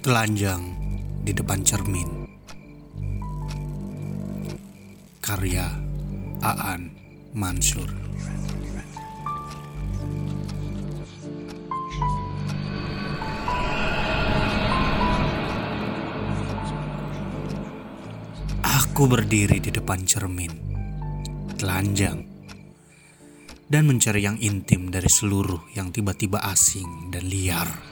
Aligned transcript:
Telanjang 0.00 0.64
di 1.20 1.36
depan 1.36 1.60
cermin. 1.60 2.24
Karya 5.20 5.68
Aan 6.40 6.88
Mansur. 7.36 7.84
Aku 18.64 19.04
berdiri 19.04 19.60
di 19.60 19.68
depan 19.68 20.08
cermin, 20.08 20.48
telanjang, 21.60 22.24
dan 23.68 23.84
mencari 23.84 24.24
yang 24.24 24.40
intim 24.40 24.88
dari 24.88 25.12
seluruh 25.12 25.76
yang 25.76 25.92
tiba-tiba 25.92 26.40
asing 26.40 27.12
dan 27.12 27.28
liar. 27.28 27.89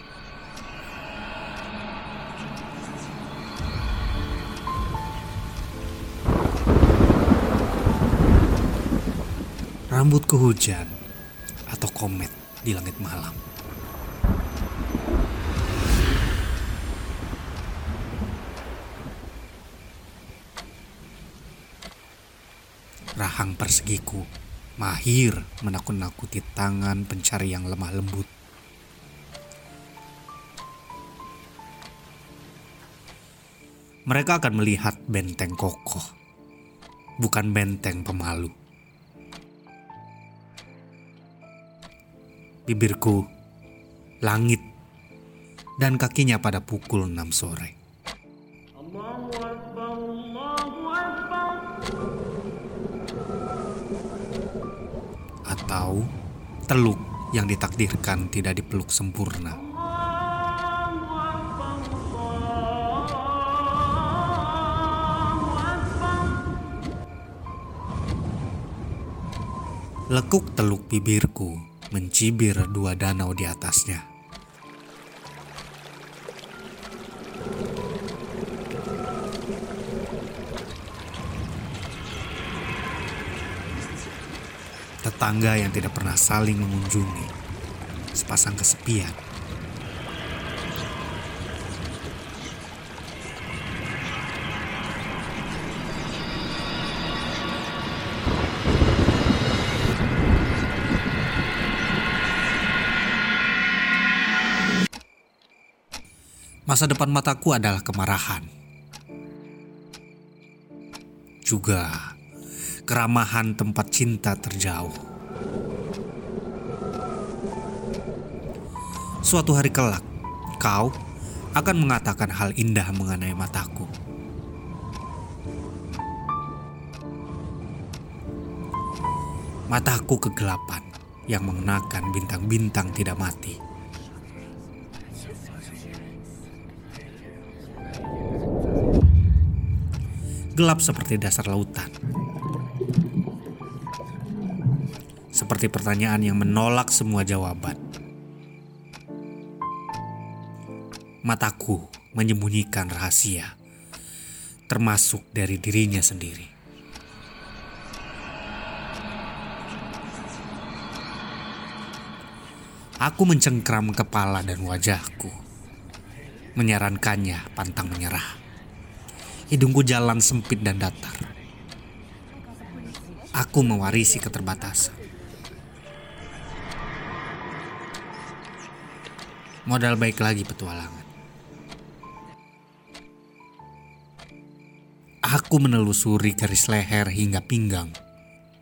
Rambutku 9.98 10.38
hujan 10.38 10.86
atau 11.74 11.90
komet 11.90 12.30
di 12.62 12.70
langit 12.70 12.94
malam. 13.02 13.34
Rahang 23.18 23.58
persegiku 23.58 24.22
mahir 24.78 25.42
menakut-nakuti 25.66 26.46
tangan 26.54 27.02
pencari 27.02 27.50
yang 27.50 27.66
lemah 27.66 27.90
lembut. 27.90 28.30
Mereka 34.06 34.38
akan 34.38 34.62
melihat 34.62 34.94
benteng 35.10 35.58
kokoh, 35.58 36.06
bukan 37.18 37.50
benteng 37.50 38.06
pemalu. 38.06 38.67
Bibirku, 42.68 43.24
langit, 44.20 44.60
dan 45.80 45.96
kakinya 45.96 46.36
pada 46.36 46.60
pukul 46.60 47.08
6 47.08 47.32
sore. 47.32 47.72
Atau 55.48 56.04
teluk 56.68 57.00
yang 57.32 57.48
ditakdirkan 57.48 58.28
tidak 58.28 58.60
dipeluk 58.60 58.92
sempurna. 58.92 59.56
Lekuk 70.08 70.52
teluk 70.52 70.84
bibirku 70.88 71.67
mencibir 71.88 72.54
dua 72.68 72.92
danau 72.92 73.32
di 73.32 73.48
atasnya. 73.48 74.04
Tetangga 85.00 85.56
yang 85.56 85.72
tidak 85.72 85.96
pernah 85.96 86.18
saling 86.18 86.60
mengunjungi, 86.60 87.26
sepasang 88.12 88.52
kesepian. 88.58 89.27
Masa 106.68 106.84
depan 106.84 107.08
mataku 107.08 107.56
adalah 107.56 107.80
kemarahan. 107.80 108.44
Juga 111.40 112.12
keramahan 112.84 113.56
tempat 113.56 113.88
cinta 113.88 114.36
terjauh. 114.36 114.92
Suatu 119.24 119.56
hari 119.56 119.72
kelak, 119.72 120.04
kau 120.60 120.92
akan 121.56 121.76
mengatakan 121.88 122.28
hal 122.28 122.52
indah 122.52 122.92
mengenai 122.92 123.32
mataku. 123.32 123.88
Mataku 129.72 130.20
kegelapan 130.20 130.84
yang 131.24 131.48
mengenakan 131.48 132.12
bintang-bintang 132.12 132.92
tidak 132.92 133.16
mati. 133.16 133.67
Gelap 140.58 140.82
seperti 140.82 141.22
dasar 141.22 141.46
lautan. 141.46 141.86
Seperti 145.30 145.70
pertanyaan 145.70 146.18
yang 146.18 146.34
menolak 146.34 146.90
semua 146.90 147.22
jawaban. 147.22 147.78
Mataku 151.22 151.86
menyembunyikan 152.10 152.90
rahasia, 152.90 153.54
termasuk 154.66 155.22
dari 155.30 155.62
dirinya 155.62 156.02
sendiri. 156.02 156.50
Aku 162.98 163.22
mencengkram 163.30 163.94
kepala 163.94 164.42
dan 164.42 164.58
wajahku, 164.66 165.30
menyarankannya 166.58 167.46
pantang 167.54 167.94
menyerah 167.94 168.37
hidungku 169.48 169.80
jalan 169.80 170.20
sempit 170.20 170.60
dan 170.60 170.76
datar. 170.76 171.16
Aku 173.32 173.64
mewarisi 173.64 174.20
keterbatasan. 174.20 174.92
Modal 179.68 180.00
baik 180.00 180.16
lagi 180.20 180.48
petualangan. 180.48 181.06
Aku 185.28 185.60
menelusuri 185.60 186.32
garis 186.32 186.72
leher 186.72 187.12
hingga 187.12 187.44
pinggang, 187.44 187.92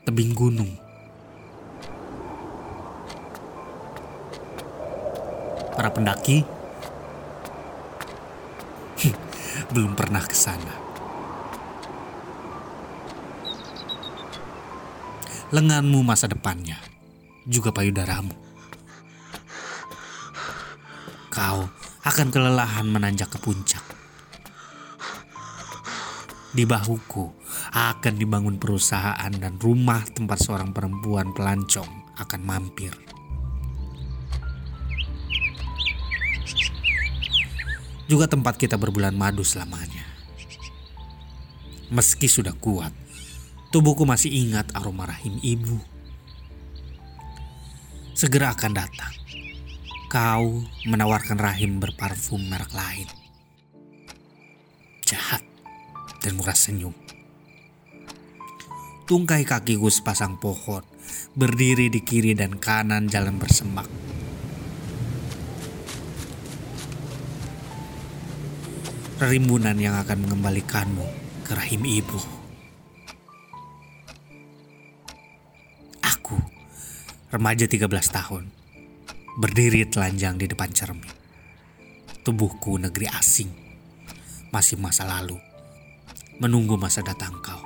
tebing 0.03 0.35
gunung. 0.35 0.75
Para 5.79 5.95
pendaki 5.95 6.43
belum 9.71 9.95
pernah 9.95 10.25
ke 10.25 10.37
sana. 10.37 10.75
Lenganmu 15.55 16.03
masa 16.03 16.27
depannya, 16.27 16.75
juga 17.47 17.71
payudaramu. 17.71 18.35
Kau 21.31 21.71
akan 22.03 22.29
kelelahan 22.35 22.91
menanjak 22.91 23.31
ke 23.31 23.39
puncak. 23.39 23.85
Di 26.51 26.67
bahuku 26.67 27.31
akan 27.77 28.15
dibangun 28.17 28.57
perusahaan 28.57 29.31
dan 29.37 29.61
rumah 29.61 30.03
tempat 30.09 30.41
seorang 30.41 30.73
perempuan 30.75 31.31
pelancong 31.31 32.17
akan 32.17 32.41
mampir. 32.43 33.06
Juga 38.07 38.31
tempat 38.31 38.55
kita 38.55 38.79
berbulan 38.79 39.15
madu 39.15 39.43
selamanya. 39.43 40.03
Meski 41.91 42.27
sudah 42.27 42.55
kuat, 42.59 42.91
tubuhku 43.71 44.03
masih 44.03 44.31
ingat 44.31 44.71
aroma 44.75 45.07
rahim 45.07 45.39
ibu. 45.43 45.79
Segera 48.17 48.55
akan 48.55 48.73
datang. 48.75 49.15
Kau 50.07 50.63
menawarkan 50.87 51.37
rahim 51.37 51.83
berparfum 51.83 52.41
merek 52.47 52.73
lain. 52.73 53.11
Jahat 55.07 55.43
dan 56.23 56.39
murah 56.39 56.57
senyum. 56.57 56.95
Tungkai 59.07 59.47
kakiku 59.47 59.87
sepasang 59.87 60.35
pohon, 60.43 60.83
berdiri 61.39 61.87
di 61.87 62.03
kiri 62.03 62.35
dan 62.35 62.59
kanan 62.59 63.07
jalan 63.07 63.39
bersemak. 63.39 63.87
Rimbunan 69.17 69.81
yang 69.81 69.97
akan 69.97 70.29
mengembalikanmu 70.29 71.09
ke 71.41 71.57
rahim 71.57 71.89
ibu. 71.89 72.21
Aku, 76.05 76.37
remaja 77.33 77.65
13 77.65 77.89
tahun, 78.13 78.53
berdiri 79.41 79.89
telanjang 79.89 80.37
di 80.37 80.45
depan 80.45 80.69
cermin. 80.69 81.09
Tubuhku 82.29 82.77
negeri 82.77 83.09
asing, 83.09 83.49
masih 84.53 84.77
masa 84.77 85.09
lalu, 85.09 85.41
menunggu 86.37 86.77
masa 86.77 87.01
datang 87.01 87.41
kau. 87.41 87.66